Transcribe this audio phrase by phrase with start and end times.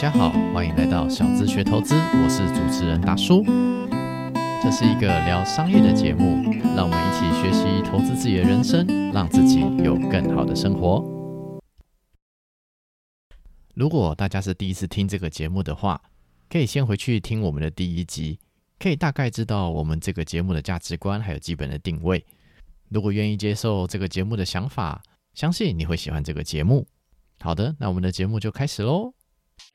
[0.00, 3.44] 大家好，欢迎来到小资学投资，我是主持人大叔。
[4.62, 6.40] 这是一个聊商业的节目，
[6.74, 11.04] 让我们一起学习投资自己的人生，让自己有更好的生活。
[13.74, 16.00] 如果大家是第一次听这个节目的话，
[16.48, 18.38] 可以先回去听我们的第一集，
[18.78, 22.24] 可以大概知道我们这个节目的价值观还有基本的定位。
[22.88, 25.02] 如果愿意接受这个节目的想法，
[25.34, 26.86] 相信你会喜欢这个节目。
[27.40, 29.12] 好的，那我们的节目就开始喽。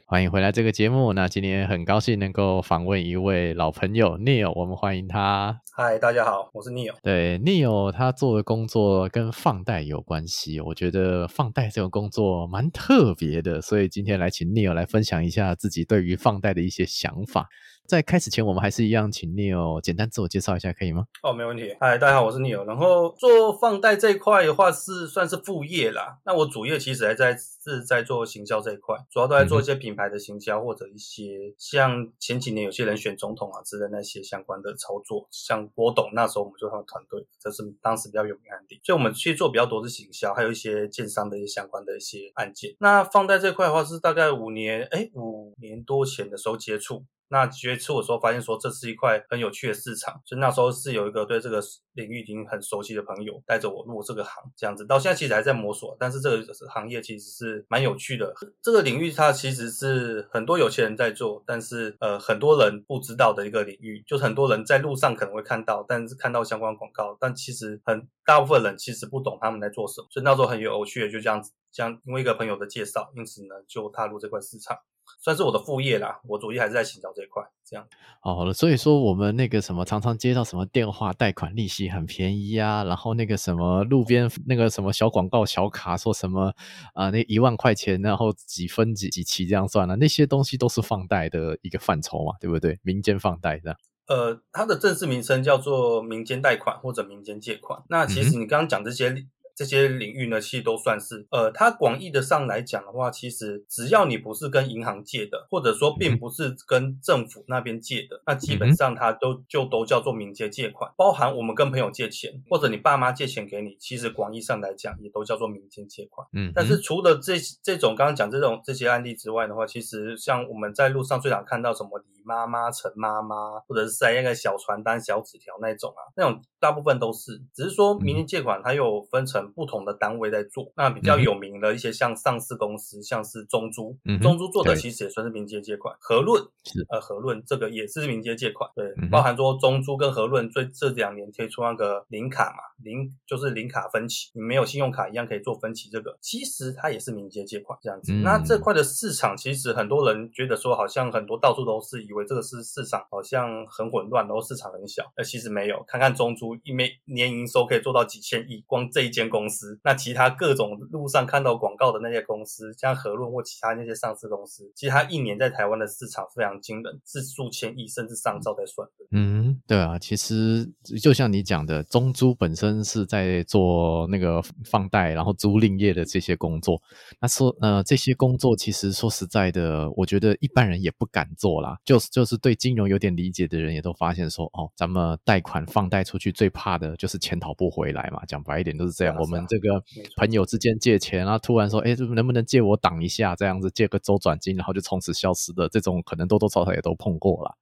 [0.08, 1.14] 欢迎回来这个节目。
[1.14, 5.60] 那今天很高兴能够访问一位老朋友 Neil，我们欢迎他。
[5.76, 6.94] 嗨，大家好，我是 Neil。
[7.02, 17.48] 对，Neil 他做的工作跟放贷有关系，我觉得放贷这种工作蛮特别的，所以今天来请 Neil 来分享一下自己对于放贷的一些想法。
[17.88, 21.06] 在开始前，我们还是一样，请 Neil 简单自我介绍一下，可以吗？
[21.22, 21.76] 哦，没问题。
[21.80, 22.66] 嗨，大家好，我是 Neil。
[22.66, 26.18] 然后做放贷这一块的话，是算是副业啦。
[26.26, 35.28] 那我主业其实还在是在做行销这一块，主要都在做一些品牌的行销，或者一些像前几年有些人选总统啊之类那些相关的操作。
[35.30, 38.80] 像郭董那时候，我们就他们团队，这是当时比较有名案例。
[38.84, 42.76] 所以我们去做比较多是行销，还有一些建商的一些相关的一些案件。
[42.80, 47.06] 那放贷这块的话，是大概五年，哎，五年多前的时候接触。
[47.28, 51.62] 那接触的时候发现说这是一块很有趣的市场，所以那时候是有一个对这个
[51.94, 58.34] 领域已经很熟悉的朋友带着我入这个行，这样子到现在其实还在摸索，但是这个行业其实是蛮有趣的。
[58.62, 74.78] 这个领域它其实是很多有钱人在做，但是呃很多人不知道的一个领域，就是很多人在路上可能会看到，但是看到相关广告，但其实很大部分人其实不懂他们在做什么，所以那时候很有趣的就这样子，这样因为一个朋友的介绍，因此呢就踏入这块市场。
[75.26, 77.84] 算是我的副业啦，我主业还是在行销这一块，这样。
[78.20, 86.54] 好了，所以说我们那个什么，常常接到什么电话，贷款利息很便宜啊，然后那个什么路边那个什么小广告小卡，说什么
[86.94, 92.80] 啊，那一万块钱，然后几分几几期这样算了，那些东西都是放贷的一个范畴嘛，对不对？
[92.84, 93.76] 民间放贷这样。
[94.06, 97.82] 呃，它的正式名称叫做民间贷款或者民间借款。
[97.90, 99.26] 那其实你刚刚讲这些。
[99.56, 116.28] 这些领域呢，其实都算是，呃，它广义的上来讲的话，其实只要你不是跟银行借的，或者说并不是跟政府那边借的，那基本上它都就都叫做民间借款，包含我们跟朋友借钱，或者你爸妈借钱给你，其实广义上来讲也都叫做民间借款。
[116.34, 129.45] 嗯，但是除了这这种刚刚讲这种这些案例之外的话，其实像我们在路上最常看到什么李妈妈、陈妈妈，或者是塞那个小传单、小纸条那种啊，那种大部分都是，只是说民间借款它又分成。
[129.52, 135.96] 不同的单位在做，那比较有名的一些像上市公司，像是中珠，中珠做的其实也算是民间借款。
[136.00, 136.86] 和润是。
[136.90, 148.14] 呃和润这个也是民间借款，对，包含说中珠跟和润最这两年推出那个零卡嘛，零就是零卡分期，你没有信用卡一样可以做分期，这个其实它也是民间借款这样子。
[148.14, 159.78] 那这块的市场其实很多人觉得说好像很多到处都是，以为这个是市场好像很混乱，然后市场很小，呃其实没有，看看中珠一每年营收可以做到几千亿，光这一间公司。
[159.84, 169.06] 那其他各种路上看到广告的那些公司，像和润或其他那些上市公司，其实它一年在台湾的市场非常惊人，是数千亿甚至上兆在算的。
[169.12, 170.66] 嗯，对啊，其实
[171.02, 176.82] 就像你讲的，中租本身是在做那个放贷，然后租赁业的这些工作。
[177.20, 181.78] 那说呃，这些工作其实说实在的，我觉得一般人也不敢做啦。
[181.84, 188.24] 就是就是对金融有点理解的人也都发现说，哦，咱们贷款放贷出去最怕的就是钱讨不回来嘛。
[188.26, 189.16] 讲白一点都是这样。
[189.26, 189.84] 们这个
[190.18, 193.36] 朋友之间借钱，然后突然说，哎，能不能借我挡一下？
[193.36, 197.56] 这样子借个周转金，然后就从此消失的这种，可能多多少少也都碰过了。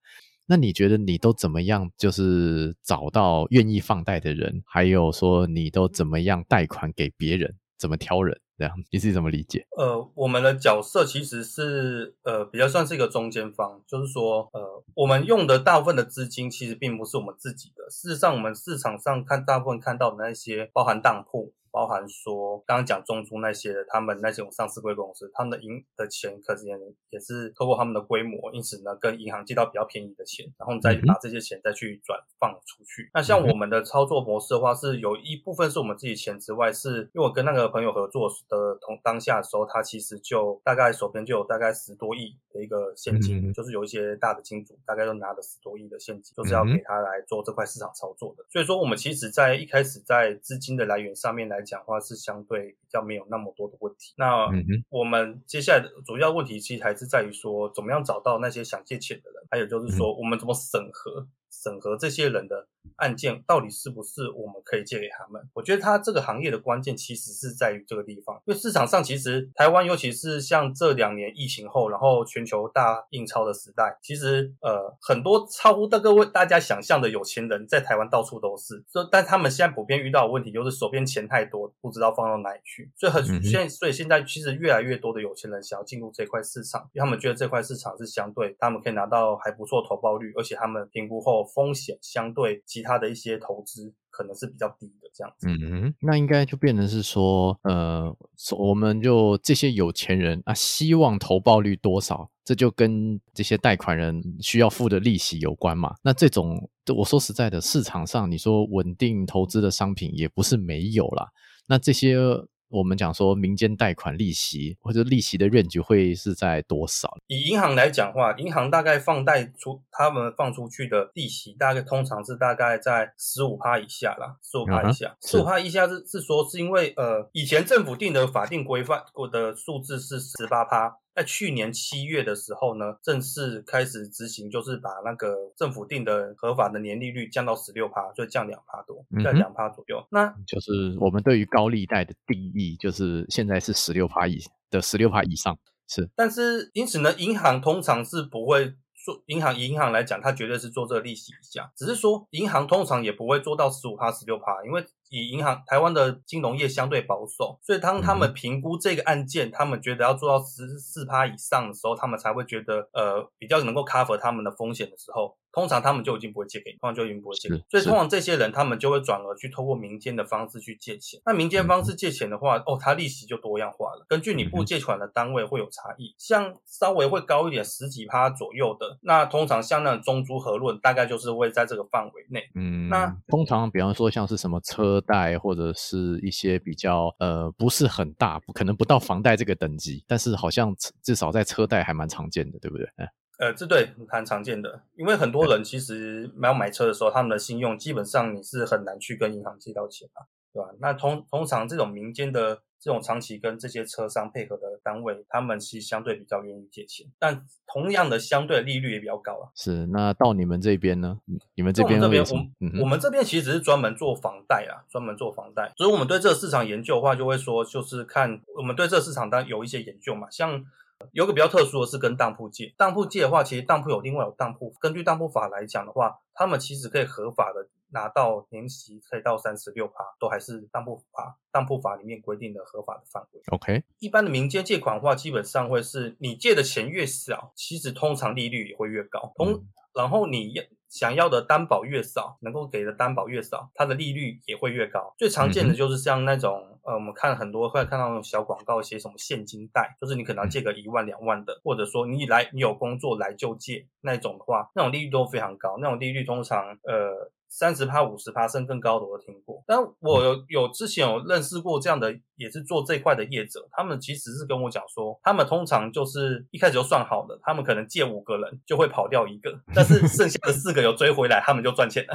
[0.45, 1.89] 那你觉得你都怎么样？
[1.97, 7.55] 就是找到愿意放贷的人，还有说你都怎么样贷款给别人？
[7.77, 8.39] 怎么挑人？
[8.63, 9.67] 这样你自己怎么理解？
[9.77, 17.89] 呃，我们的角色其实是呃比较算是一个中间方，就是说呃我们用的大部分的资金其实并不是我们自己的。
[17.89, 21.51] 事实上，我们市场上看大部分看到的那些包含当铺。
[21.73, 26.67] 包含说刚刚讲中租那些他们那种上市贵公司，他们的银的钱可是
[27.09, 33.09] 也是透过他们的规模，因此呢跟银行借到比较便宜的钱，然后再把这些钱再去转放出去。
[33.11, 48.45] 那像我们的操作模式的话，是有一部分是我们自己钱之外，是因为我跟那个朋友合作的同当下的时候，他其实就大概手边就有大概十多亿的一个现金，就是有一些大的金主大概都拿了十多亿的现金，就是要给他来做这块市场操作的。
[48.49, 51.63] 所以说我们其实在一开始在资金的来源上面来。
[51.63, 54.13] 讲话是相对比较没有那么多的问题。
[54.17, 54.49] 那
[54.89, 62.67] 我们接下来的主要问题其实还是在于说，怎么样找到那些想借钱的人，还有就是说，我们怎么审核审核这些人的
[62.97, 65.41] 案件到底是不是我们可以借给他们。
[65.53, 95.47] 我觉得它这个行业的关键其实是在于这个地方，因为市场上其实台湾，尤其是像这两年疫情后，然后全球大印钞的时代，其实呃很多超乎的各位大家想象的有钱人在台湾到处都是，所以但他们现在普遍遇到的问题就是手边钱太多，不知道放到哪里去，所以很现所以现在其实越来越多的有钱人想要进入这块市场，因为他们觉得这块市场是相对他们可以拿到还不错投报率，而且他们评估后风险相对其他的一些投资可能是比较低的这样子。
[95.47, 98.11] 嗯嗯，那应该就变成是说，呃，
[98.57, 105.93] 我们就这些有钱人啊，希望投报率多少，这就跟这些贷款人需要付的利息有关嘛。
[106.01, 111.27] 那这种，我说实在的，市场上你说稳定投资的商品也不是没有啦。
[111.67, 112.17] 那这些。
[112.73, 117.15] 我们讲说民间贷款利息或者利息的 range 会是在多少？
[117.27, 125.15] 以银行来讲话，银行大概放贷出他们放出去的利息，大概通常是大概在十五趴以下啦，十五趴以下。
[125.21, 130.97] 十五趴以下是是说是因为呃以前政府定的法定规范过的数字是十八趴。
[131.15, 140.05] 在去年七月的时候呢，正式开始执行，就是把那个政府定的合法的年利率降到十六趴，就降两趴多，在两趴左右。
[140.11, 144.39] 那就是我们对于高利贷的定义，就是现在是十六趴以
[144.69, 145.57] 的十六趴以上
[145.87, 146.09] 是。
[146.15, 148.75] 但是因此呢，银行通常是不会。
[149.05, 154.81] 做银行，银行来讲，它绝对是做这个利息以下，只是说银行通常也不会做到十五趴、十六趴，因为
[155.13, 165.37] 以银行台湾的金融业相对保守，所以当他们评估这个案件，他们觉得要做到十四趴以上的时候，他们才会觉得呃比较能够 cover 他们的风险的时候。
[165.53, 171.21] 通常他们就已经不会借给你，通常就已经不会借给你，所以通常这些人他们就会转而去透过民间的方式去借钱。
[171.27, 176.15] 那民间方式借钱的话，哦，它利息就多样化了，根据你不借款的单位会有差异。
[176.17, 182.49] 像稍微会高一点十几趴左右的，那通常像那种中租合论，大概就是会在这个范围内。
[182.55, 192.87] 嗯，那通常比方说像是什么车贷或者是一些比较呃不是很大，可能不到房贷这个等级，但是好像至少在车贷还蛮常见的，对不对？
[193.39, 200.21] 呃，这对蛮常见的，因为很多人其实没有买车的时候，他们的信用基本上你是很难去跟银行借到钱啊，
[200.53, 200.69] 对吧？
[200.79, 209.49] 那通通常这种民间的这种长期跟这些车商配合的单位，他们其实相对比较愿意借钱，但同样的相对利率也比较高啊。
[209.55, 211.19] 是，那到你们这边呢？
[211.55, 220.63] 你们这边这边我我们这边其实只是专门做房贷啊，专门做房贷，所以我们对这个市场研究的话，就会说就是看我们对这个市场当有一些研究嘛，像。
[221.11, 233.41] 有个比较特殊的是跟当铺借，当铺借的话，其实当铺有另外有当铺，根据当铺法来讲的话，他们其实可以合法的拿到年息可以到三十六趴，都还是当铺法当铺法里面规定的合法的范围。
[233.51, 239.31] OK，一般的民间借款的话，基本上会是你借的钱越少，其实通常利率也会越高。
[239.35, 239.63] 同
[239.93, 240.63] 然后你要
[240.93, 245.15] 想要的担保越少，能够给的担保越少，它的利率也会越高。
[245.17, 246.69] 最常见的就是像那种。
[246.85, 259.63] 呃，我们看很多会看到那种小广告，写什么现金贷，就是你可能要借个一万两万的，或者说你来你有工作来就借那种的话，那种利率都非常高，那种利率通常呃三十趴、五十趴甚至更高的我听过。
[259.67, 272.13] 但我有有之前有认识过这样的，也是做这块的业者，他们其实是跟我讲说，他们通常就是一开始就算好了，他们可能借五个人就会跑掉一个，但是剩下的四个有追回来，他们就赚钱了。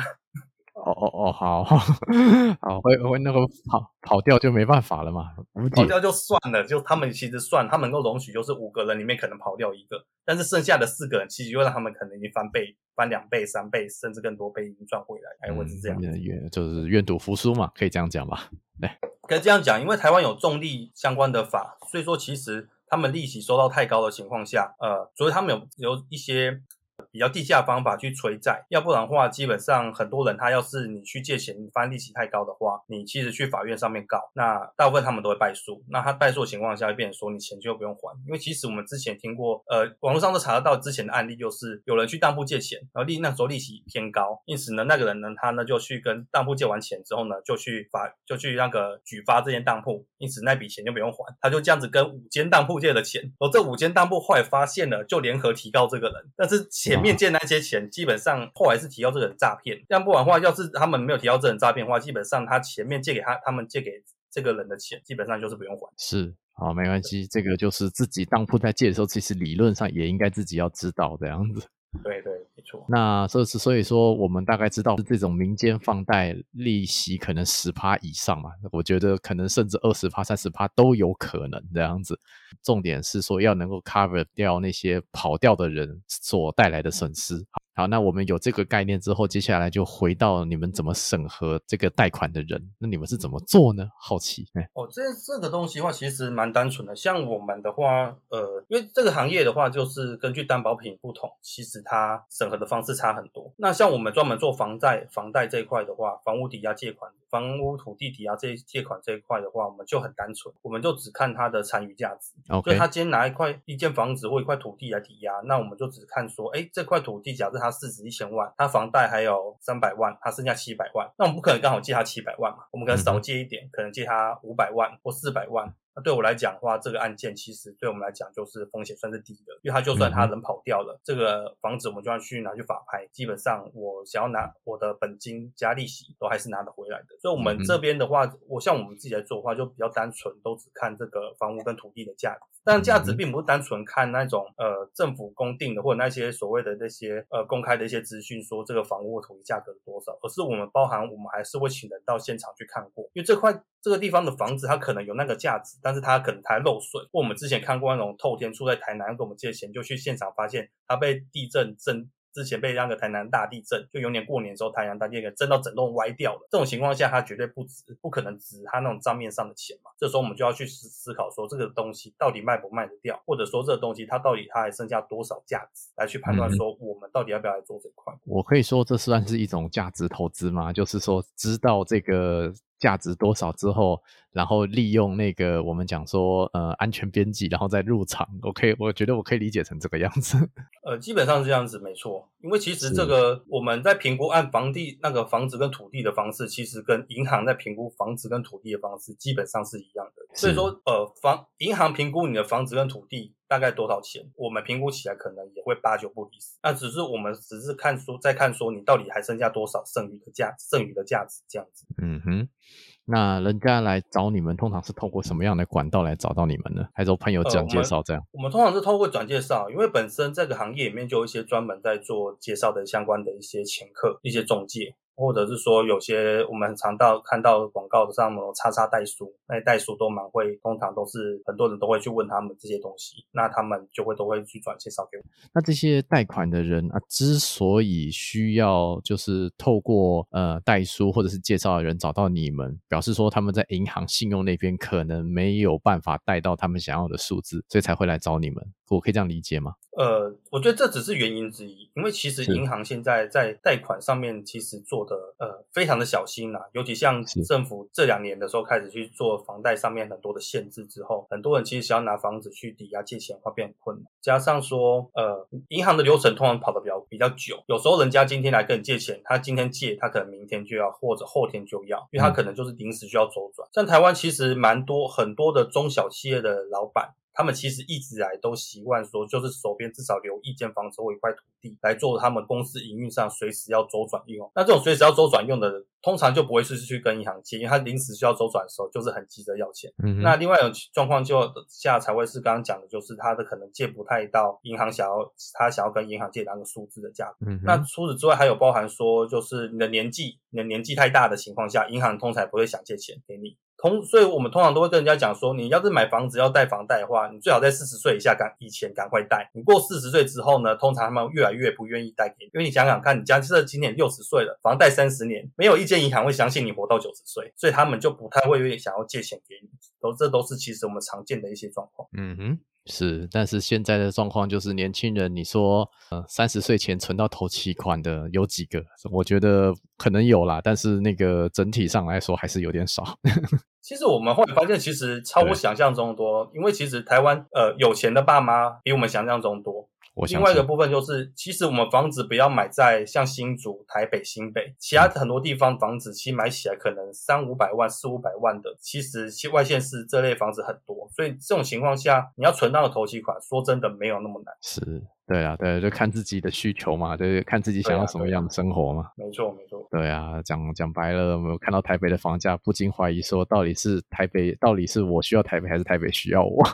[0.85, 1.65] 哦哦哦，好，
[2.63, 5.33] 好，会会那个跑跑掉就没办法了嘛，
[5.75, 18.49] 跑掉就算了，就他们其实算，他们能够容许就是五个人里面可能跑掉一个，但是剩下的四个人其实又让他们可能已经翻倍、翻两倍、三倍，甚至更多倍已经赚回来，哎，会是这样，愿就是愿赌服输嘛，可以这样讲吧？
[18.81, 18.89] 对，
[19.23, 26.63] 可以这样讲，因为台湾有重利相关的法，所以说其实他们利息收到太高的情况下，呃，所以他们有有一些。
[27.11, 35.83] 比较地下方法去催债，要不然的话，基本上很多人他要是你去借钱，你发现利息太高的话，你其实去法院上面告，那大部分他们都会败诉。
[35.89, 57.03] 那他败诉的情况下，会变成说你钱就不用还，因为其实我们之前听过，呃，网络上都查得到之前的案例，就是有人去当铺借钱，然后利那时候利息偏高，因此呢，那个人呢，他呢就去跟当铺借完钱之后呢，就去法就去那个举发这间当铺，因此那笔钱就不用还，他就这样子跟五间当铺借的钱，然后这五间当铺后来发现了，就联合提告这个人，但是前。
[57.03, 59.79] 面借那些钱，基本上后来是提到这个人诈骗。
[59.89, 63.93] 这样不然的话，要是他们没有提到这人诈骗的话，基本上他前面借给他，他们借给
[64.31, 65.89] 这个人的钱，基本上就是不用还。
[65.97, 67.27] 是，好，没关系。
[67.29, 71.67] 这个就是自己当铺在借的时候，其实理论上也应该自己要知道这样子。
[72.03, 72.48] 对对，没
[72.89, 82.19] 那这是所以说，我们大概知道这种民间放贷利息可能十趴以上嘛，我觉得可能甚至二十趴、三十趴都有可能这样子。
[82.63, 87.47] 重点是说要能够 cover 掉那些跑掉的人所带来的损失。
[87.79, 93.89] 好，那我们有这个概念之后，接下来就回到你们怎么审核这个贷款的人，那你们是怎么做呢？
[93.97, 94.45] 好奇。
[94.75, 96.97] 哦，这这个东西的话，其实蛮单纯的。
[96.97, 103.55] 像我们的话，呃，因为这个行业的话，就是根据担保品不同，其实它审核的方式差很多。
[103.59, 112.33] 那像我们专门做房贷、房贷这一块的话，房屋抵押借款、房屋土地抵押这借款这一块的话，我们就很单纯，我们就只看它的残余价值。
[112.49, 125.75] OK，所以他今天拿一块一间房子或一块土地来抵押，那我们就只看说，哎，这块土地假设它市值一千万，他房贷还有三百万，他剩下七百万，那我们不可能刚好借他七百万嘛，我们可能少借一点，可能借他五百万或四百万。
[125.95, 137.19] 那对我来讲的话，这个案件其实对我们来讲就是风险算是低的，因为他就算他人跑掉了，这个房子我们就要去拿去法拍，基本上我想要拿我的本金加利息都还是拿得回来的。
[137.21, 142.58] 所以我们这边的话，我像我们自己来做的话，就比较单纯，都只看这个房屋跟土地的价值。
[142.71, 162.11] 但价值并不是单纯看那种呃政府公定的或者那些所谓的那些呃公开的一些资讯，说这个房屋统一价格多少，而是我们包含我们还是会请人到现场去看过，因为这块这个地方的房子它可能有那个价值，但是它可能它漏水，或我们之前看过那种透天住在台南跟我们借钱，就去现场发现它被地震震。
[162.33, 166.49] 之前被那个台南大地震，就有年过年的时候，台南大地震震到整栋歪掉了。
[166.51, 169.91] 这种情况下，它绝对不值，不可能值它那种账面上的钱嘛。
[169.99, 178.15] 这时候我们就要去思思考说，这个东西到底卖不卖得掉，或者说这个东西它到底它还剩下多少价值，来去判断说我们到底要不要来做这块。
[178.25, 180.73] 我可以说这算是一种价值投资吗？
[180.73, 182.53] 就是说知道这个。
[182.79, 184.01] 价值多少之后，
[184.33, 188.29] 然后利用那个我们讲说呃安全边际，然后再入场。
[188.43, 190.37] OK，我觉得我可以理解成这个样子。
[190.87, 192.29] 呃，基本上是这样子，没错。
[192.41, 200.08] 因为其实这个我们在评估按房地那个房子跟土地的方式，其实跟银行在评估房子跟土地的方式基本上是一样的。
[200.39, 206.59] 所以说，呃，房银行评估你的房子跟土地大概多少钱，我们评估起来可能也会八九不离十。
[206.63, 211.87] 那只是我们只是看说再看说你到底还剩下多少剩余的价剩余的价值这样子。
[212.01, 212.49] 嗯哼。
[213.11, 216.87] 那人家来找你们，通常是透过什么样的管道来找到你们呢？
[216.93, 218.23] 还是朋友转介绍这样？
[218.33, 224.95] 我们通常是透过转介绍，因为本身这个行业里面就有一些专门在做介绍的相关的一些前客、一些中介。
[225.19, 235.25] 或者是说，有些我们常到看到广告上面叉叉代书，那些代书都蛮会，通常都是很多人都会去问他们这些东西，那他们就会都会去转介绍给我。
[235.53, 248.65] 那这些贷款的人啊，之所以需要就是透过呃代书或者是介绍的人找到你们，表示说他们在银行信用那边可能没有办法贷到他们想要的数字，所以才会来找你们。
[248.97, 249.75] 我可以这样理解吗？
[249.97, 273.69] 呃，我觉得这只是原因之一，因为其实银行现在在贷款上面其实做的呃非常的小心呐，尤其像政府这两年的时候开始去做房贷上面很多的限制之后，很多人其实想要拿房子去抵押借钱会变困难，加上说呃银行的流程通常跑得比较比较久，有时候人家今天来跟你借钱，他今天借他可能明天就要或者后天就要，因为他可能就是临时需要周转。
[273.73, 277.15] 像台湾其实蛮多很多的中小企业的老板。
[277.39, 284.51] 他们其实一直来都习惯说，就是手边至少留一间房子或一块土地来做他们公司营运上随时要周转用。
[284.57, 289.89] 那这种随时要周转用的，通常就不会是去跟银行借，因为他临时需要周转的时候，就是很急着要钱。
[290.03, 290.21] 嗯。
[290.21, 297.47] 那另外一种状况就下才会是刚刚讲的，就是他的可能借不太到银行想要他想要跟银行借那个数字的价格。
[297.47, 297.61] 嗯。
[297.63, 303.57] 那除此之外，还有包含说，就是你的年纪，你的年纪太大的情况下，银行通常不会想借钱给你。
[303.81, 309.49] 通，所以我们通常都会跟人家讲说，你要是买房子要贷房贷的话，你最好在四十岁以下赶以前赶快贷。
[309.55, 319.69] 你过四十岁之后呢，通常他们越来越不愿意贷给你，因为你想想看，你假设今年六十岁了，房贷三十年，没有一间银行会相信你活到九十岁，所以他们就不太会想要借钱给你。
[320.01, 322.09] 都这都是其实我们常见的一些状况。
[322.13, 322.59] 嗯哼。
[322.89, 328.83] 是，但是现在的状况就是年轻人，你说，呃，三十岁前存到头期款的有几个？
[329.13, 333.05] 我觉得可能有啦，但是那个整体上来说还是有点少。
[333.83, 339.89] 其实我们后来发现，其实超乎想象中多，因为其实台湾呃有钱的爸妈比我们想象中多。
[340.27, 354.55] 另外一个部分就是，其实我们房子不要买在像新竹、台北、新北，其他很多地方房子其实买起来可能三五百万、四五百万的，其实外县市这类房子很多，所以这种情况下，你要存到的头期款，说真的没有那么难。
[354.63, 359.11] 是，对啊，对，就看自己的需求嘛，对，看自己想要什么样的生活嘛。
[359.17, 359.87] 没错，没错。
[359.91, 366.65] 对啊，讲讲白了，我们看到台北的房价，不禁怀疑说，到底是台北，到底是我需要台北，还是台北需要我？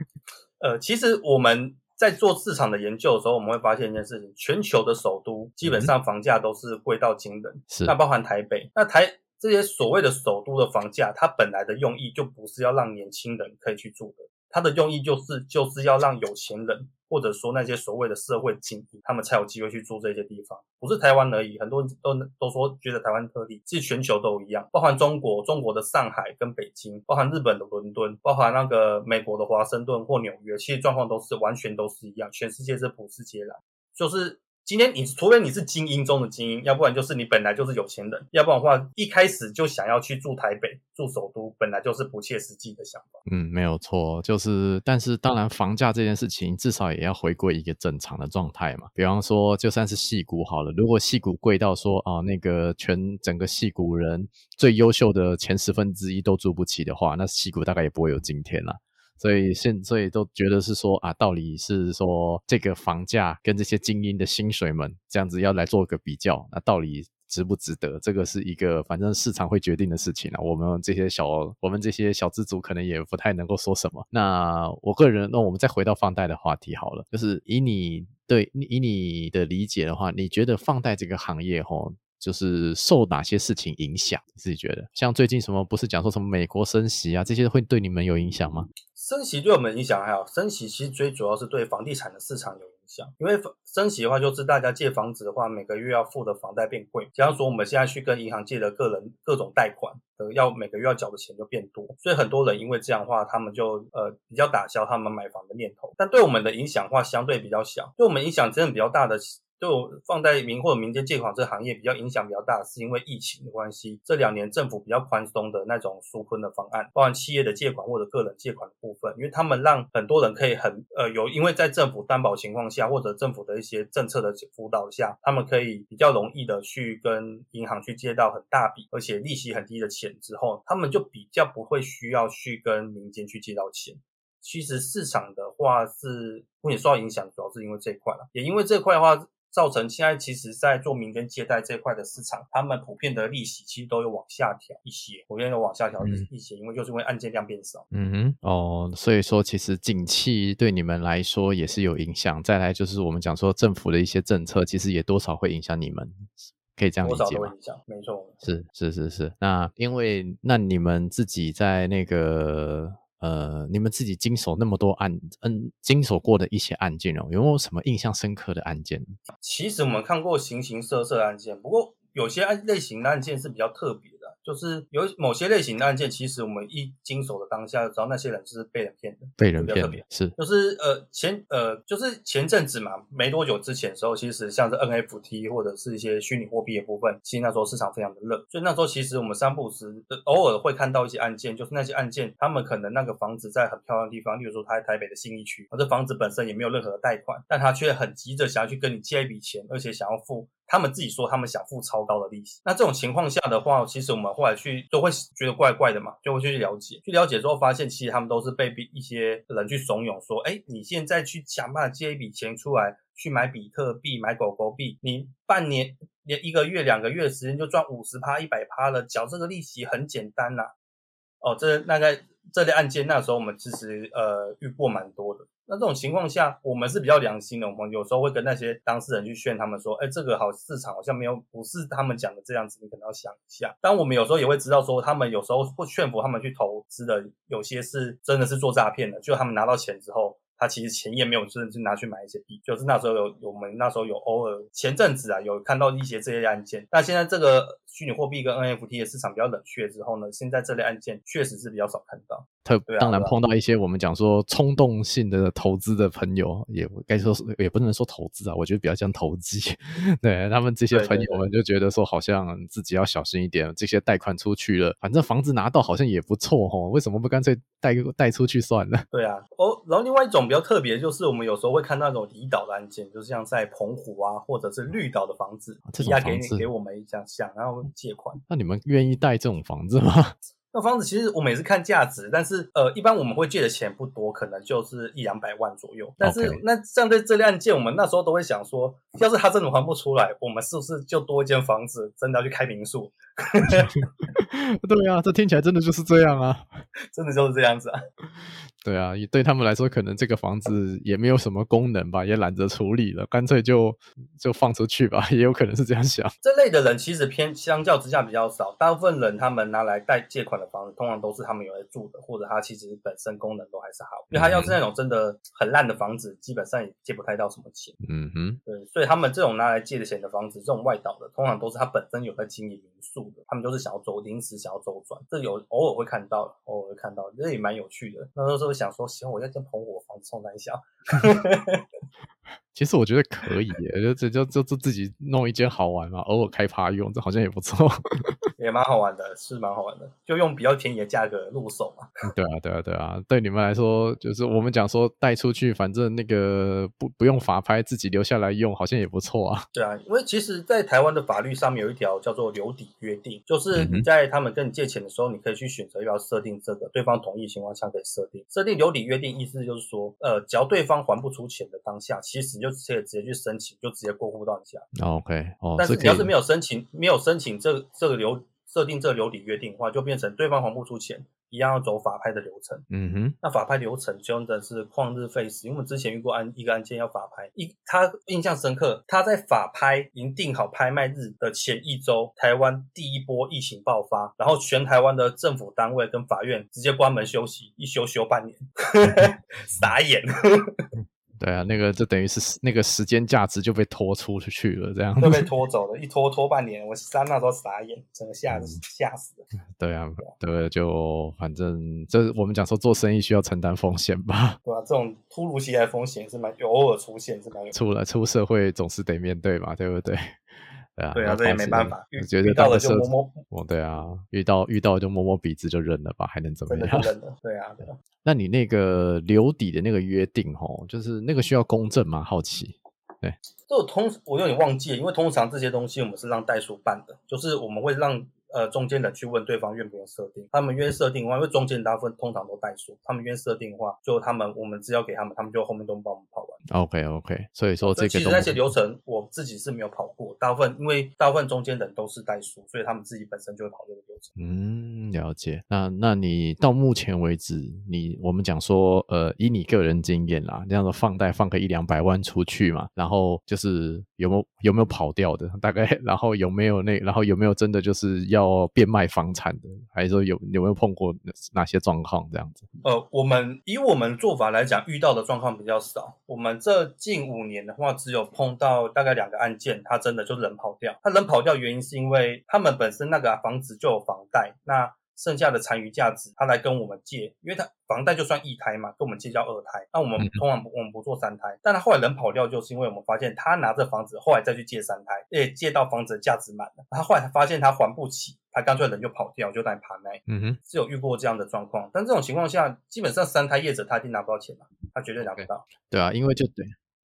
[0.60, 1.74] 呃，其实我们。
[2.00, 7.62] 在做市场的研究的时候，我们会发现一件事情：全球的首都基本上房价都是贵到惊人。
[7.68, 9.06] 是，那包含台北，那台
[9.38, 20.58] 这些所谓的首都的房价，它本来的用意就不是要让年轻人可以去住的，它的用意就是就是要让有钱人或者说那些所谓的社会精英，他们才有机会去住这些地方。
[20.78, 33.56] 不是台湾而已，很多人都都说觉得台湾特例，其实全球都一样，包含中国，中国的上海跟北京，包含日本的伦敦，包含那个美国的华盛顿或纽约，其实状况都是完全都是一样，全世界是普世皆然，
[33.92, 34.40] 就是。
[34.70, 43.18] 今天你除非你是精英中的精英，要不然就是你本来就是有钱人，要不然的话一开始就想要去住台北、住首都，本来就是不切实际的想法。
[43.32, 48.86] 嗯，没有错，就是但是当然房价这件事情至少也要回归一个正常的状态嘛。
[48.94, 58.76] 比方说，就算是戏股好了，如果戏股贵到说啊那个全整个戏股人最优秀的前十分之一都住不起的话，那戏股大概也不会有今天了。
[59.20, 68.00] 所以现所以都觉得是说啊，道理是说这个房价跟这些精英的薪水们这样子要来做个比较，那到底值不值得？
[68.00, 70.40] 这个是一个反正市场会决定的事情啊。
[70.40, 71.28] 我们这些小
[71.60, 74.06] 我们这些小资族可能也不太能够说什么。
[74.10, 81.92] 那我个人，那我们再回到放贷的话题好了，就是以你对以你的理解的话，你觉得放贷这个行业吼？
[82.20, 84.20] 就是受哪些事情影响？
[84.26, 88.68] 你自己觉得，像最近什么不是讲说什么美国升息啊，这些会对你们有影响吗？
[88.94, 97.08] 升息对我们影响还好，升息其实最主要是对房地产的市场有影响，因为升息的话，就是大家借房子的话，每个月要付的房贷变贵。
[97.14, 105.94] 假如说我们现在去跟银行借的个人各种贷款的，要每个月要缴的钱就变多，所以很多人因为这样的话，他们就呃比较打消他们买房的念头。
[105.96, 109.18] 但对我们的影响话，相对比较小，对我们影响真的比较大的。
[109.60, 114.00] 对我放贷民或者民间借款这个行业比较影响比较大，是因为疫情的关系。
[114.02, 133.94] 这两年政府比较宽松的那种纾困的方案，包含企业的借款或者个人借款的部分，因为他们让很多人可以很呃有，因为在政府担保情况下，或者政府的一些政策的辅导下，他们可以比较容易的去跟银行去借到很大笔而且利息很低的钱之后，他们就比较不会需要去跟民间去借到钱。
[134.40, 139.28] 其实市场的话是目前受到影响，主要是因为这一块了，也因为这块的话。
[139.50, 147.86] 造成现在其实，在做民间借贷这块的市场，他们普遍的利息其实都有往下调一些，普遍有往下调一些，因为就是因为案件量变少。
[147.90, 152.42] 嗯哼，哦，所以说其实景气对你们来说也是有影响。
[152.42, 156.08] 再来就是我们讲说政府的一些政策，其实也多少会影响你们，
[156.76, 157.52] 可以这样理解吗？
[157.86, 159.32] 没错，是是是是。
[159.40, 162.99] 那因为那你们自己在那个。
[163.20, 169.06] 呃，你们自己经手那么多案，嗯，经手过的一些案件哦，有没有什么印象深刻的案件？
[169.40, 174.38] 其实我们看过形形色色案件，不过有些案类型的案件是比较特别的。
[174.44, 189.86] 就是有某些类型的案件，其实我们一经手的当下，就知道那些人就是被人骗的，被人骗是，就是呃前呃就是前阵子嘛，没多久之前的时候，其实像是 NFT 或者是一些虚拟货币的部分，其实那时候市场非常的热，所以那时候其实我们三不时
[190.24, 200.48] 偶尔会看到一些案件，就是那些案件，他们可能那个房子在很漂亮的地方，例如说他在台北的信义区，而这房子本身也没有任何的贷款，但他却很急着想要去跟你借一笔钱，而且想要付。
[200.72, 220.62] 他们自己说他们想付超高的利息，那这种情况下的话，其实我们后来去都会觉得怪怪的嘛，就会去了解，去了解之后发现，其实他们都是被一些人去怂恿说，哎，你现在去想办法借一笔钱出来，去买比特币、买狗狗币，你半年连一个月、两个月的时间就赚五十趴、一百趴了，缴这个利息很简单呐。
[221.40, 222.18] 哦，这大概
[222.52, 225.46] 这类案件那时候我们其实呃遇过蛮多的。
[225.70, 227.66] 那这种情况下，我们是比较良心的。
[227.68, 239.20] 我们有时候会跟那些当事人去劝他们说：“哎，这个好市场好像没有，不是他们讲的这样子，你可能要想一下。”但我们有时候也会知道说，他们有时候会劝服他们去投资的，有些是真的是做诈骗的。
[239.20, 240.36] 就他们拿到钱之后。
[240.62, 252.46] 他其实钱也没有真的是拿去买一些币，就是那时候有我们那时候有偶尔前阵子啊有看到一些这些案件，那现在这个虚拟货币跟 NFT 的市场比较冷却之后呢，现在这类案件确实是比较少看到。
[252.62, 259.60] 特当然碰到一些我们讲说冲动性的投资的朋友，也该说是也不能说投资啊，我觉得比较像投机。
[260.20, 269.04] 对他们这些朋友们就觉得说好像自己要小心一点，这些贷款出去了，反正房子拿到好像也不错哦，为什么不干脆贷贷出去算了？
[269.10, 270.40] 对啊，哦，然后另外一种。
[270.50, 278.34] 比较特别就是，我们有时候会看到那种离岛的案件，就是像在澎湖啊，或者是绿岛的房子，抵押给你给我们这样想，然后借款。
[278.48, 280.12] 那你们愿意贷这种房子吗？
[280.72, 286.14] 那房子其实我们也是看价值，但是呃，一般我们会借的钱不多，可能就是一两百万左右。
[286.16, 293.10] 但是那像在这类案件，我们那时候都会想说，要是他真的还不出来，我们是不是就多一间房子，真的要去开民宿？
[294.88, 296.64] 对啊，这听起来真的就是这样啊，
[297.12, 298.00] 真的就是这样子啊。
[298.82, 303.94] 对啊，对他们来说，可能这个房子也没有什么功能吧，也懒得处理了，干脆就
[304.38, 306.26] 就放出去吧， 也有可能是这样想。
[306.40, 314.10] 这类的人其实偏相较之下比较少，大部分人他们拿来贷借款的房子，通常都是他们有在住的，或者他其实本身功能都还是好。
[314.30, 317.94] 因为他要是那种真的很烂的房子，基本上也借不太到什么钱。
[318.08, 328.26] 嗯哼，对，所以他们这种拿来借的钱的房子，这种外岛的，通常都是他本身有在经营民宿的，他们就是想要走临时想要周转，这有偶尔会看到，偶尔会看到，这也蛮有趣的。
[328.34, 329.50] 那时候想说，行，我要。
[329.50, 330.80] 跟捧我房冲胆小，
[332.80, 333.68] 其实我觉得可以，
[334.02, 337.86] 就就就就就自己弄一间好玩嘛，偶尔开趴用，这好像也不错，
[338.58, 342.08] 也蛮好玩的，是蛮好玩的，就用比较便宜的价格入手嘛。
[342.34, 349.62] 对啊，对啊，对啊，对你们来说，就是我们讲说带出去，反正那个不不用法拍，自己留下来用，好像也不错啊。
[349.74, 364.80] 对啊，因为其实，在台湾的法律上面有一条叫做留底约定，就是你在他们跟你借钱的时候，你可以去选择要设定这个，对方同意情况下可以设定设定留底约定，意思就是说，呃，只要对方还不出钱的当下，其实就可以直接去申请，就直接过户到你家。
[365.06, 372.80] OK，哦，但是你要是没有申请，没有申请这这个留设定这个留底约定的话，就变成对方还不出钱，一样要走法拍的流程。
[372.88, 388.56] 嗯哼，那法拍流程真的是旷日费时，因为我们之前遇过案一个案件要法拍，一他印象深刻，他在法拍已经定好拍卖日的前一周，台湾第一波疫情爆发，然后全台湾的政府单位跟法院直接关门休息，一休休半年，
[389.66, 390.22] 傻眼。
[391.40, 399.46] 对啊，那个就等于是那个时间价值就被拖出去了，这样就被拖走了，一拖拖半年，我三那时候傻眼，整个吓吓死了。
[399.78, 400.06] 对啊，
[400.38, 404.60] 对，就反正这我们讲说做生意需要承担风险吧。
[404.62, 407.72] 对啊，这种突如其来风险是蛮偶尔出现，是蛮有。
[407.72, 410.14] 出来出社会总是得面对嘛，对不对？
[411.14, 412.06] 对啊，这也没办法。
[412.20, 417.00] 我觉得遇到了就摸摸，哦，对啊，遇到遇到就摸摸鼻子就认了吧，还能怎么样？
[417.02, 417.96] 认了，对啊，对啊。
[418.22, 422.22] 那你那个留底的那个约定，吼，就是那个需要公证吗？
[422.22, 422.76] 好奇。
[423.20, 423.34] 对，
[423.68, 428.26] 这我通我有点忘记了，因为通常这些东西我们是让代书办的，就是我们会让。
[428.52, 436.82] 呃，中间人去问对方愿不愿意设定，他们愿意设定的话，因为中间大部分通常都代数，他们愿意设定的话，就他们我们只要给他们，他们就后面都帮我们跑完。
[436.82, 444.32] OK OK，所以说这个其实那些流程我自己是没有跑过，大部分因为大部分中间人都是代数，所以他们自己本身就会跑这个流程。
[444.42, 445.62] 嗯，了解。
[445.68, 447.54] 那那你到目前为止，
[447.88, 458.39] 你我们讲说，呃，以你个人经验啦，这样的放贷放个一两百万出去嘛，然后就是有没有有没有跑掉的，大概，然后有没有那，然后有没有真的就是要。
[458.40, 461.14] 要变卖房产的，还是说有有没有碰过
[461.52, 462.64] 哪些状况这样子？
[462.82, 466.16] 呃，我们以我们做法来讲，遇到的状况比较少。
[466.26, 470.98] 我们这近五年的话，只有碰到大概两个案件，他真的就人跑掉。
[471.02, 474.92] 他人跑掉原因是因为他们本身那个房子就有房贷，那。
[475.20, 479.86] 剩下的残余价值，他来跟我们借，因为他房贷就算一胎嘛，跟我们借叫二胎。
[479.92, 490.22] 那我们通常我们不做三胎，但他后来人跑掉，就是因为我们发现他拿着房子，后来再去借三胎，诶，借到房子的价值满了，他后来发现他还不起，他干脆人就跑掉，就在拍卖。
[490.26, 495.66] 嗯哼，是有遇过这样的状况，但这种情况下，基本上三胎业者他一定拿不到钱嘛，他绝对拿不到。
[495.90, 496.64] 对啊，因为就对，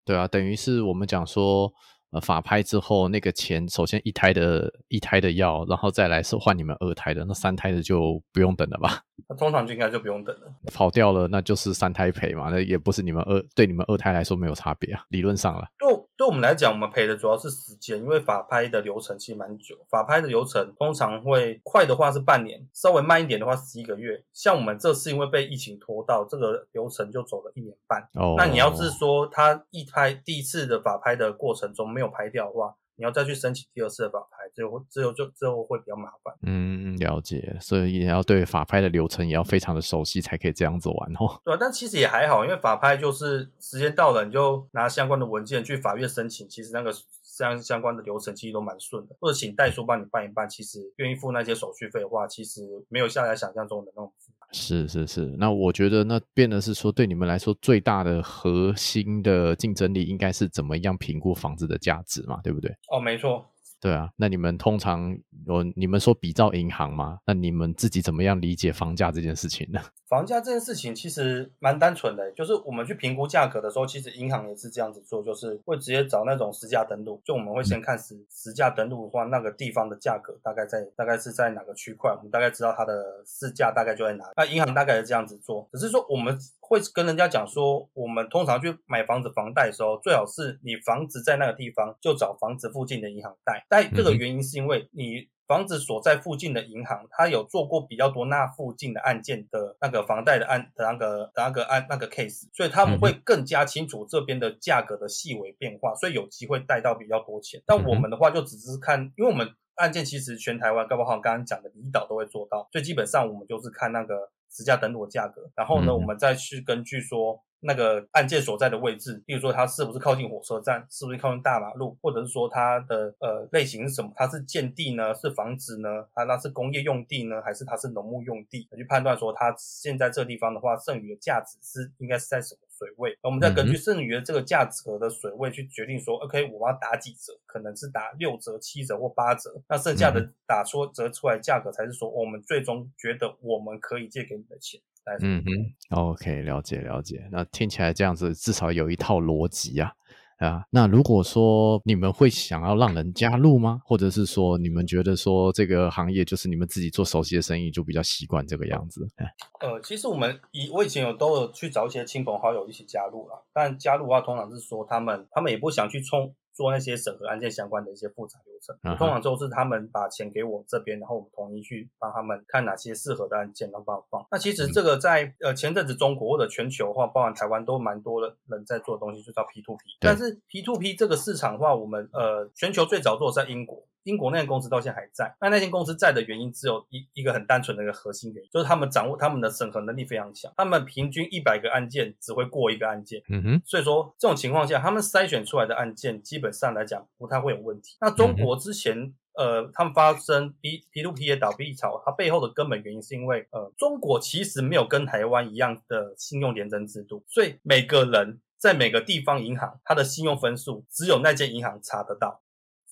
[0.04, 1.72] 对啊，等于是我们讲说。
[2.10, 9.02] 呃，法拍之后，那个钱首先一胎的一胎的要，然后再来是换你们二胎的，那三胎的就不用等了吧？
[9.28, 10.52] 那通常就应该就不用等了。
[10.72, 15.68] 跑掉了，那就是三胎赔嘛，那也不是你们二对你们二胎来说没有差别啊，理论上了。
[15.78, 15.88] 对，
[16.20, 24.22] 对我们来讲，我们赔的主要是时间，因为法拍的流程其实蛮久，法拍的流程通常会快的话是半年，稍微慢一点的话十一个月。
[24.34, 28.02] 像我们这次因为被疫情拖到，这个流程就走了一年半。
[28.16, 36.34] 哦，那你要是说他一拍第一次的法拍的过程中没有拍掉的话，你要再去申请第二次的法拍，最后最后就最后会比较麻烦。
[36.42, 41.40] 嗯，了解，所以也要对法拍的流程也要非常的熟悉，才可以这样子玩哦。
[41.42, 49.16] 对，但其实也还好，因为法拍就是时间到了，你就拿相关的文件去法院申请，其实那个相相关的流程其实都蛮顺的。
[49.18, 54.12] 或者请代书帮你办一办，其实愿意付那些手续费的话，其实没有下来想象中的那种。
[54.52, 62.70] 是是是，那我觉得那变的是说，对你们来说最大的核心的竞争力应该是怎么样评估房子的价值嘛，对不对？
[62.90, 63.46] 哦，没错。
[63.80, 67.18] 对啊，那你们通常有你们说比照银行嘛？
[67.24, 69.80] 那你们自己怎么样理解房价这件事情呢？
[70.10, 84.24] 房价这件事情其实蛮单纯的，就是我们去评估价格的时候，其实银行也是这样子做，就是会直接找那种实价登录，就我们会先看实实价登录的话，那个地方的价格大概在大概是在哪个区块，我们大概知道它的市价大概就在哪。
[84.36, 86.36] 那银行大概是这样子做，只是说我们。
[86.70, 93.66] 会跟人家讲说，我们通常去买房子房贷的时候，最好是你房子在那个地方，就找房子附近的银行贷。
[93.68, 107.60] 贷这个原因是因为你房子所在附近的银行，它有做过比较多那附近的案件的那个房贷的案的那个的那个案那个 case，所以他们会更加清楚这边的价格的细微变化，所以有机会贷到比较多钱。
[107.66, 117.42] 但我们的话就只是看，因为我们案件其实全台湾，包括刚刚讲的离岛都会做到，所以基本上我们就是看那个实价登录的价格，然后呢，我们再去根据说。
[117.60, 124.10] 那个案件所在的位置，例如说它是不是靠近火车站，是不是靠近大马路，或者是说它的呃类型是什么？
[124.16, 128.68] 它是建地呢，是房子呢，它那是工业用地呢，还是它是农牧用地？
[128.76, 133.16] 去判断说它现在这个地方的话，剩余的价值是应该是在什么水位？
[133.22, 137.32] 我们再根据剩余的这个价格的水位去决定说，OK，我要打几折？
[137.46, 144.80] 可能是打六折、七折或八折，那剩下的打出折出来价格才是说我们最终觉得我们可以借给你的钱。
[145.22, 145.50] 嗯哼
[145.96, 147.28] ，OK，了解了解。
[147.32, 149.92] 那听起来这样子，至少有一套逻辑啊，
[150.38, 150.62] 啊。
[150.70, 153.80] 那如果说你们会想要让人加入吗？
[153.84, 159.06] 或者是说你们觉得说这个行业就是你们自己做熟悉的生意，就比较习惯这个样子？
[159.60, 166.34] 呃，其实我们以我以前有都有去找一些亲朋好友一起加入了，但加入的话，通常是说他们他们也不想去冲。
[166.52, 174.26] 做那些审核案件相关的一些复杂流程，通常都是他们把钱给我这边，然后我们统一去帮他们看哪些适合的案件，然后帮我放。
[174.30, 179.82] 那其实这个在呃前阵子中国或者全球的话，包含台湾都蛮多的人在做东西，就叫 P to P。
[180.00, 183.86] 但是 P to P 这个市场的话，我们呃全球最早做在英国。
[184.10, 197.96] 英国那间公司到现在还在，那那间公司在的原因只有一一个很单纯的一个核心原因，就是他们掌握他们的审核能力非常强，他们平均一百个案件只会过一个案件，嗯哼，所以说这种情况下，他们筛选出来的案件基本上来讲不太会有问题。
[198.00, 212.42] 那中国之前呃，他们发生 B P two P 也倒闭潮，它背后的根本原因是因为呃，中国其实没有跟台湾一样的信用联征制度，所以每个人在每个地方银行，他的信用分数只有那间银行查得到。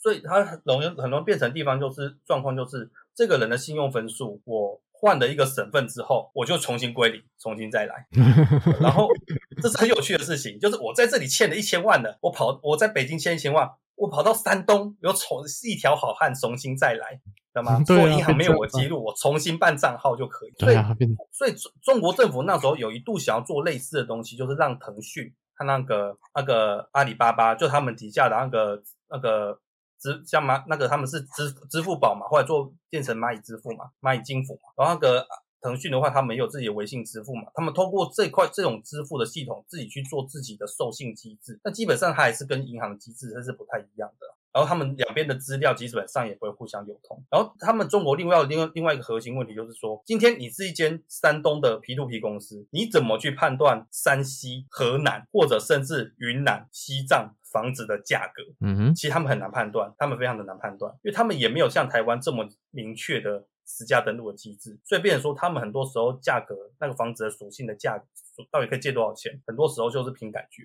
[0.01, 8.07] 所以它很容易很容易变成地方，就是状况就是这个人的信用分数，我换了一个省份之后，我就重新归零，重新再来。
[8.81, 9.09] 然后
[9.61, 17.83] 这是很有趣的事情，就是我在这里欠了一千万的，我跑我在北京欠一千万，我跑到山东又重是一条好汉，重新再来，知道吗？
[17.85, 20.53] 做银行没有我记录，我重新办账号就可以。
[20.59, 20.77] 所以
[21.33, 28.81] 所以中中国政府那时候有一度想要做类似的东西，就是让腾讯和那个那个阿里巴巴，就他们底下的那个
[29.11, 29.59] 那个。
[30.01, 34.71] 支像蚂那个他们是支支付宝嘛，后来做变成蚂蚁支付嘛，蚂蚁金服嘛。
[34.77, 35.27] 然后那个
[35.61, 41.61] 腾讯的话，他们有自己的微信支付嘛，他们通过这块这种支付的系统，自己去做自己的授信机制。
[41.65, 44.27] 那基本上它还是跟银行机制它是不太一样的。
[44.59, 47.23] 然后他们两边的资料基本上也不会互相流通。
[47.31, 57.35] 然后他们中国另外另外另外一个核心问题就是说，今天你是一间山东的 P to P 公司，你怎么去判断山西、河南或者甚至云南、西藏？
[57.51, 68.05] 房子的价格，嗯哼，其实他们很难判断，他们非常的难判断，因为他们也没有像台湾这么明确的实价登录的机制，所以变成说他们很多时候价格那个房子的属性的价
[68.51, 70.63] 到底可以借多少钱，很多时候就是凭感觉，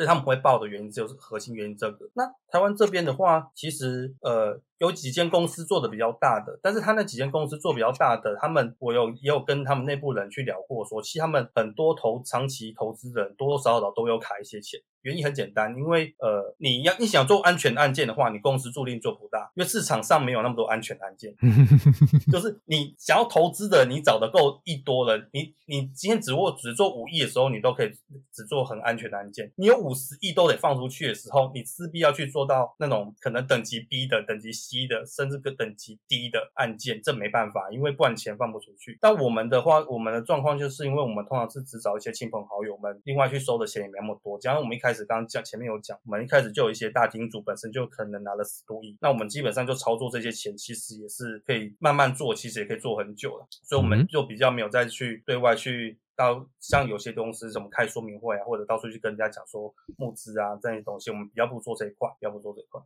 [0.00, 2.08] 所以他们会报的原因就是核心原因这个。
[2.14, 4.62] 那台湾这边的话，其实呃。
[4.80, 14.80] 有几间公司做的比较大的，但是他那几间公司做比较大的，他们我有也有跟他们内部人去聊过，说其实他们很多投长期投资人多多少少都有卡一些钱。
[15.02, 21.34] 原因很简单，因为呃，你要你想做安全案件的话，你公司注定做不大，因为市场上没有那么多安全案件。
[22.30, 27.90] 就是你想要投资的，你找的够亿多了，你你今天只握只做五亿的时候，你都可以
[28.30, 29.50] 只做很安全的案件。
[29.56, 34.50] 你有五十亿都得放出去的时候，你势必要去做到那种可能等级 B 的等级。
[34.70, 38.96] 低的，甚至个等级低的案件，这没办法，因为不然钱放不出去。
[39.00, 44.38] 但我们的话，我们的状况就是因为我们通常是只找一些亲朋好友们，另外去收的钱也没那么多。
[44.38, 53.46] 假如我们一开始刚刚讲前面有讲，我们一开始就有一些大金主本身就可能拿了十多亿，那我们基本上就操作这些钱，其实也是可以慢慢做，其实也可以做很久了。
[53.64, 62.80] 所以我们就比较没有再去对外去到像有些公司什么开说明会啊，或者到处去跟人家讲说募资啊这些东西，我们比较不做这一块，比较不做这一块。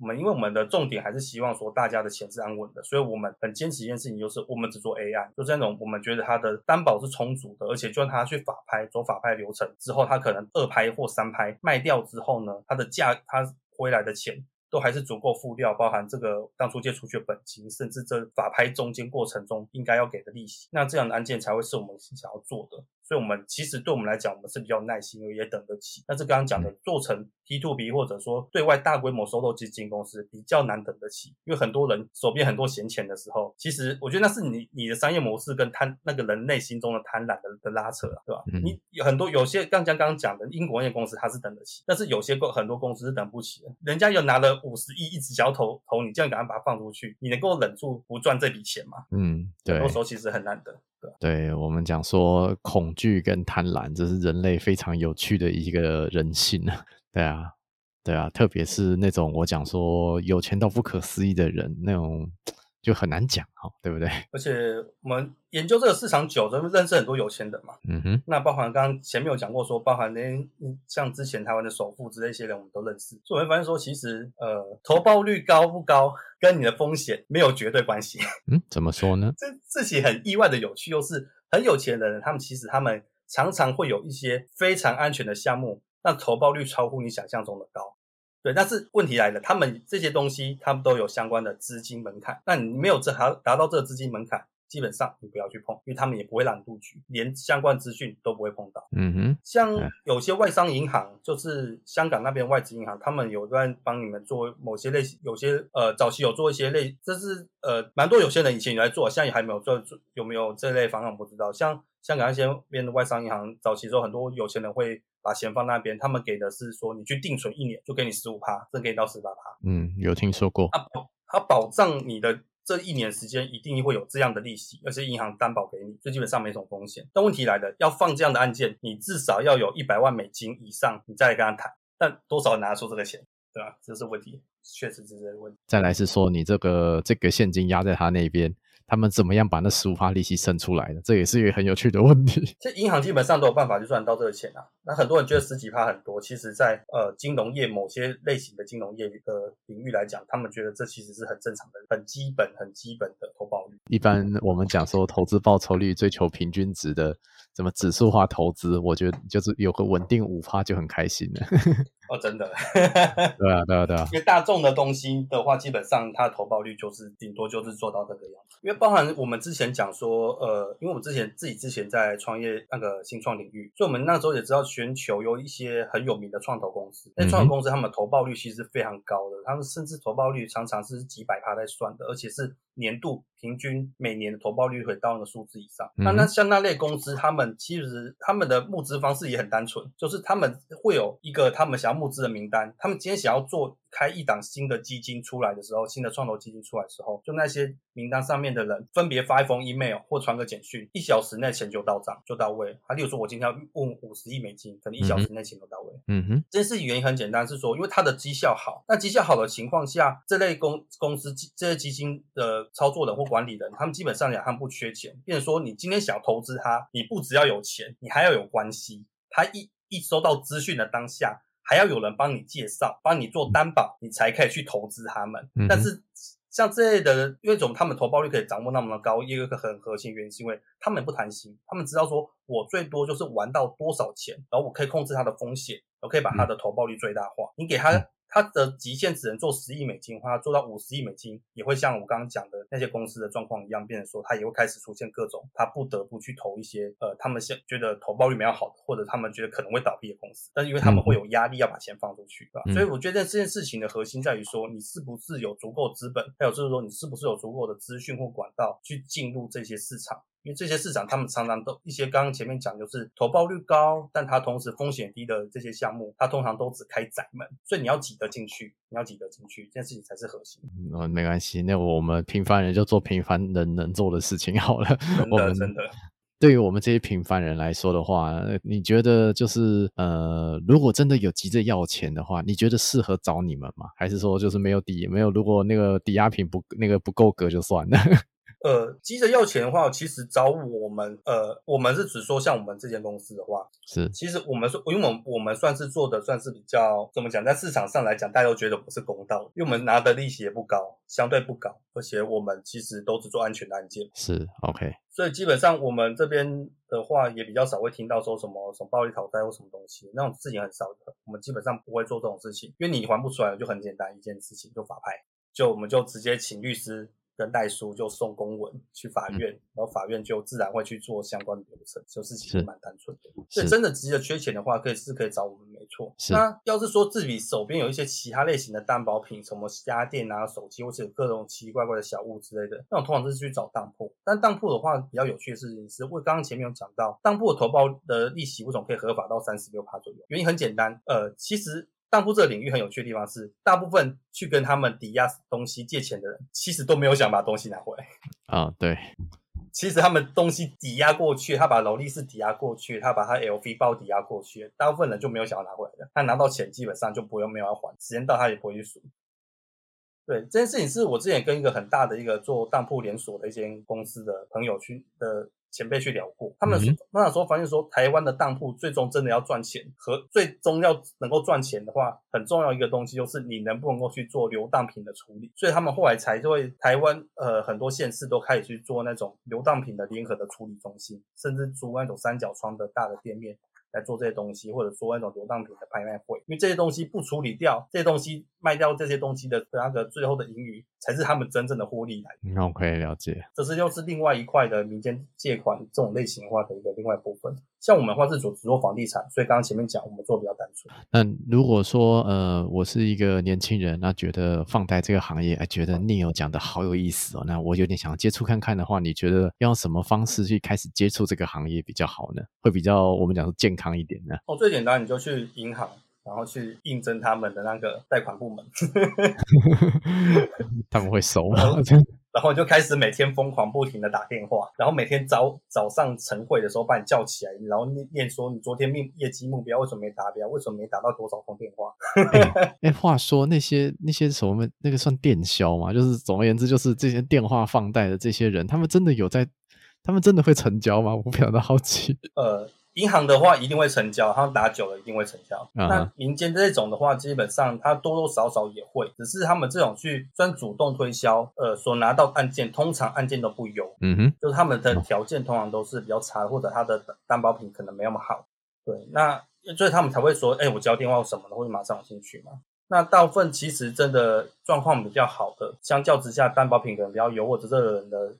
[0.00, 13.44] 我们因为我们的重点还是希望说大家的钱是安稳的，所以我们很坚持一件事情，就是我们只做 AI，，就是那种我们觉得它的担保是充足的，而且就算他去法拍走法拍流程之后，他可能二拍或三拍卖掉之后呢，它的价它
[13.76, 22.84] 回来的钱都还是足够付掉，包含这个当初借出去的本金，甚至这法拍中间过程中应该要给的利息，那这样的案件才会是我们想要做的。
[23.08, 26.04] 所以我们其实对我们来讲，我们是比较耐心，也等得起。
[26.06, 38.42] 但是刚刚讲的做成 P to B 或者说对外大规模收购基金公司，比较难等得起，因为很多人手边很多闲钱的时候，其实我觉得那是你你的商业模式跟贪那个人内心中的贪婪的的拉扯，对吧？
[38.62, 43.74] 你有很多有些刚刚刚刚讲的英国那些公司，它是等得起，但是有些公很多公司是等不起的。
[43.82, 48.98] 人家有拿了五十亿一直想要投投你，这样赶快把它放出去，你能够忍住不赚这笔钱吗？
[49.12, 50.78] 嗯，对，很多时候其实很难得。
[51.20, 56.84] 对我们讲说，恐惧跟贪婪，这是人类非常有趣的一个人性啊。
[57.12, 57.44] 对啊，
[58.04, 62.30] 对啊，特别是那种我讲说有钱到不可思议的人，那种。
[62.88, 64.08] 就很难讲哈，对不对？
[64.32, 64.50] 而且
[65.02, 67.74] 我们研究这个市场久，就认识很多有钱人嘛。
[67.86, 68.22] 嗯哼。
[68.26, 70.48] 那包含刚刚前面有讲过，说包含连
[70.86, 73.20] 像之前台湾的首富之类一些人，我们都认识。
[73.24, 78.20] 所以我会发现说，其实呃，投报率高不高，跟你的风险没有绝对关系。
[78.50, 79.34] 嗯，怎么说呢？
[79.36, 87.97] 这自己很意外的有趣，又是很有钱的人，他们其实他们常常会有一些非常安全的项目，那投报率超乎你想象中的高。
[88.42, 98.86] 对，但是问题来了，他们这些东西他们都有相关的资金门槛，那你没有这还达到这个资金门槛，基本上你不要去碰，因为他们也不会让你布局，连相关资讯都不会碰到。
[98.96, 99.74] 嗯哼，像
[100.04, 109.82] 有些外商银行，就是香港那边外资银行，他们有在帮你们做某些类型，有些呃早期有做一些类，这是呃蛮多有些人以前有在做，现在也还没有做，
[110.14, 111.50] 有没有这类方案不知道。
[111.52, 115.02] 像香港那些边的外商银行，早期时候很多有钱人会。
[115.20, 119.40] 把钱放那边，他们给的是说你去定存一年就给你十五趴，这给你到十八趴。
[119.66, 120.68] 嗯，有听说过。
[120.72, 127.06] 他保他保障你的这一年时间一定会有这样的利息，而且银行担保给你，所以基本上没什么风险。
[127.12, 131.72] 但问题来了，要放这样的案件，你至少要有一百万美金以上，你再来跟他谈。
[131.98, 133.20] 但多少拿出这个钱，
[133.52, 133.76] 对吧？
[133.82, 135.58] 这是问题，确实是这个问题。
[135.66, 138.54] 再来是说你这个这个现金压在他那边。
[138.88, 141.00] 他们怎么样把那十五趴利息生出来的？
[141.02, 142.42] 这也是一个很有趣的问题。
[142.58, 144.64] 这银行基本上都有办法去赚到这个钱啊。
[144.82, 153.76] 那很多人觉得十几趴很多，其实，在呃金融业某些类型的金融业的领域来讲，他们觉得这其实是很正常的、很基本、很基本的投保率。
[153.90, 157.14] 一般我们讲说投资报酬率追求平均值的，
[157.54, 161.46] 什么指数化投资，我觉得就是有个稳定五趴就很开心了。
[162.08, 164.06] 哦，真的， 对啊，对啊，对啊。
[164.12, 168.58] 因为大众的东西的话，基本上它的投报率就是顶多就是做到这个样子。
[168.62, 177.12] 因为包含我们之前讲说，呃，因为我们之前自己之前在创业那个新创领域，所以我们那时候也知道全球有一些很有名的创投公司。
[177.16, 185.88] 那创投公司他们投报率其实非常高的，他们甚至投报率常常是几百趴在算的，而且是年度平均每年的投报率会到那个数字以上。
[185.96, 193.76] 那那像那类公司，他们其实他们的募资方式也很单纯，就是他们会有一个他们想要募资的名单，他们今天想要做。
[193.90, 202.78] 开一档新的基金出来的时候，新的创投基金出来的时候，就那些名单上面的人分别发一封 email 或传个简讯，一小时内钱就到账就到位。
[202.86, 205.94] 他例如说，我今天要问五十亿美金，可能一小时内钱就到位。
[206.06, 208.84] 嗯哼，这件事情原因很简单，是说因为它的绩效好。
[208.88, 215.18] 那绩效好的情况下，这类公公司这些基金的操作人或管理人，他们基本上讲他们不缺钱。
[215.24, 219.06] 变成说，你今天想要投资它，你不只要有钱，你还要有关系。
[219.30, 221.40] 他一一收到资讯的当下。
[221.68, 225.50] 还要有人帮你介绍，帮你做担保，你才可以去投资他们。
[225.68, 226.02] 但是
[226.48, 237.52] 像这类的，因为怎么他们投报率可以掌握那么的高，也有一个很核心原因，是因为他们不贪心，他们知道说我最多就是玩到多少钱，然后我可以控制它的风险，我可以把它的投报率最大化。
[237.56, 238.08] 你给他。
[238.28, 252.72] 它的极限只能做十亿美金的话，做到五十亿美金也会像我刚刚讲的那些公司的状况一样，变成说它也会开始出现各种，它不得不去投一些呃，他们现觉得投报率比较好的，或者他们觉得可能会倒闭的公司，但是因为他们会有压力要把钱放出去，对吧？
[252.72, 260.22] 所以我觉得这件事情的核心在于说，你是不是有足够资本，还有就是说你是不是有足够的资讯或管道去进入这些市场。
[260.48, 270.62] 因为这些市场，他们常常都一些刚刚前面讲，就是投报率高，但它同时风险低的这些项目，它通常都只开窄门，所以你要挤得进去，你要挤得进去，这件事情才是核心。
[270.94, 274.88] 嗯，没关系，那我们平凡人就做平凡人能做的事情好了。
[275.18, 275.82] 真的，真的。
[276.40, 283.88] 对于我们这些平凡人来说的话，你觉得就是呃，如果真的有急着要钱的话，你觉得适合找你们吗？
[283.96, 287.98] 还是说就是没有抵没有，如果那个抵押品不那个不够格就算了？
[288.60, 315.12] 呃，急着要钱的话，其实找我们，呃，我们是只说像我们这间公司的话，是，其实我们说，因为我们我们算是做的算是比较怎么讲，在市场上来讲，大家都觉得不是公道，因为我们拿的利息也不高，相对不高，而且我们其实都只做安全的案件，是 OK，所以基本上我们这边的话也比较少会听到说什么什么暴力讨债或什么东西，那种事情很少的，我们基本上不会做这种事情，因为你还不出来，就很简单一件事情，就法拍，
[315.52, 317.08] 就我们就直接请律师。
[317.38, 323.30] 跟代书就送公文去法院，然后法院就自然会去做相关的流程，就事情蛮单纯的。
[323.48, 326.12] 所以真的急着缺钱的话，可以是可以找我们没错。
[326.30, 334.12] 那要是说自己手边有一些其他类型的担保品，什么家电啊、手机，或者各种奇奇怪怪的小物之类的，那我通常都是去找当铺。
[334.24, 340.18] 但当铺的话，比较有趣的事情是，我刚刚前面有讲到，当铺的投保的利息为什么可以合法到三十六趴左右？
[340.26, 341.88] 原因很简单，呃，其实。
[342.10, 348.06] 当铺这个领域很有趣的地方是，大部分去跟他们抵押东西借钱的人，其实都没有想把东西拿回来。
[348.46, 348.96] 啊，对。
[349.70, 356.10] 其实他们东西抵押过去，他把劳力士抵押过去，他把他 LV 包抵押过去，大部分人就没有想要拿回来的。
[356.14, 359.02] 他拿到钱基本上就不用没有要还，时间到他也不会去数。
[360.26, 365.50] 对这件事情，是我之前跟一个很大的一个做当铺连锁的一间公司的朋友去的。
[365.70, 375.52] 前辈去聊过，他们那时候发现说，台湾的当铺最终真的要赚钱，和最终要能够赚钱的话，很重要一个东西就是你能不能够去做流当品的处理。
[375.54, 383.56] 所以他们后来才会台湾呃很多县市都开始去做那种流当品的联合的处理中心，甚至租那种三角窗的大的店面。
[383.98, 392.54] 来做这些东西，或者说那种流浪品的拍卖会，因为这些东西不处理掉，这些东西卖掉这些东西的那个最后的盈余，才是他们真正的获利来源。
[392.54, 397.56] 那我可以了解，这是又是另外一块的民间借款这种类型化的一个另外部分。
[397.80, 400.92] 像我们话是做只做房地产，所以刚刚前面讲我们做比较单纯。
[401.10, 412.42] 那如果说呃我是一个年轻人，那觉得放贷这个行业，哎觉得 Neil 讲的好有意思哦，那我有点想要接触看看的话，你觉得要用什么方式去开始接触这个行业比较好呢？
[412.60, 414.34] 会比较我们讲说健康一点呢？
[414.46, 415.88] 哦，最简单你就去银行，
[416.24, 418.64] 然后去应征他们的那个贷款部门，
[420.90, 421.58] 他们会收吗？
[422.38, 431.92] 然后就开始每天疯狂不停的打电话，然后每天早早上晨会的时候把你叫起来，然后念念说你昨天命业绩目标为什么没达标，为什么没打到多少通电话？
[432.80, 435.92] 哎， 话说那些那些什么那个算电销吗？
[435.92, 439.44] 就是总而言之，就是这些电话放贷的这些人，他们真的有在，
[440.04, 441.16] 他们真的会成交吗？
[441.16, 442.16] 我非常的好奇。
[442.36, 442.70] 呃。
[442.98, 445.70] 银行的话一定会成交，他打久了一定会成交。
[445.72, 453.84] 那民间这种的话，基本上他多多少少也会，只是他们这种去专主动推销，呃，所拿到案件通常案件都不优。
[454.00, 458.46] 嗯哼，就是他们的条件通常都是比较差，或者他的担保品可能没那么好。
[458.84, 459.40] 对，那
[459.76, 462.52] 所以他们才会说，哎，我交电话什么的，会马上有兴趣嘛。
[462.88, 468.36] 那大部分其实真的状况比较好的，相较之下担保品可能比较优，或者这个人的。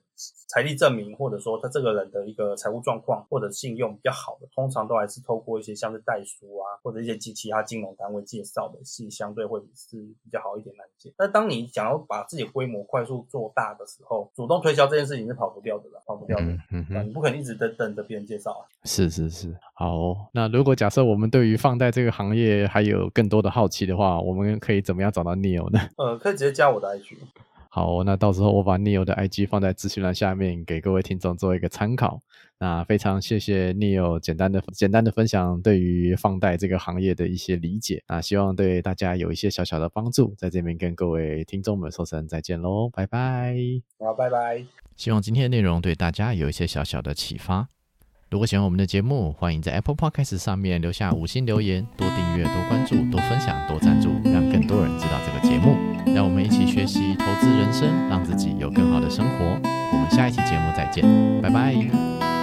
[0.49, 11.13] 财力证明，或者说他这个人的一个财务状况或者信用比较好的，通常都还是透过一些像是代书啊，或者一些其其他金融单位介绍的，是相对会是比较好一点的案件。
[11.15, 16.43] 但当你想要把自己规模快速做大的时候，主动推销这件事情是跑不掉的了，跑不掉的。
[16.69, 18.67] 嗯嗯，你不可能一直等等着别人介绍啊。
[18.83, 20.17] 是是是，好。
[20.33, 25.79] 那如果假设我们对于放贷这个行业还有更多的好奇的话，我们可以怎么样找到 Neil 呢？
[25.95, 27.15] 呃，可以直接加我的 IG。
[27.71, 32.19] 好，那到时候我把 Neil 的 IG 放在资讯栏下面，给各位听众做一个参考。
[32.57, 40.33] 那非常谢谢 Neil 简单的简单的分享对于放贷这个行业的一些理解啊，希望对大家有一些小小的帮助。
[40.35, 43.55] 在这边跟各位听众们说声再见喽，拜拜。
[43.99, 44.65] 好，拜拜。
[44.97, 47.69] 希望今天的内容对大家有一些小小的启发。
[48.29, 55.75] 如果喜欢我们的节目，欢迎在 Apple Podcast 上面留下五星留言，多订阅、多关注、多分享、多赞助，让更多人知道这个节目。
[56.13, 59.59] 让我们一起学习投资人生，让自己有更好的生活。
[59.91, 61.03] 我们下一期节目再见，
[61.41, 62.38] 拜拜。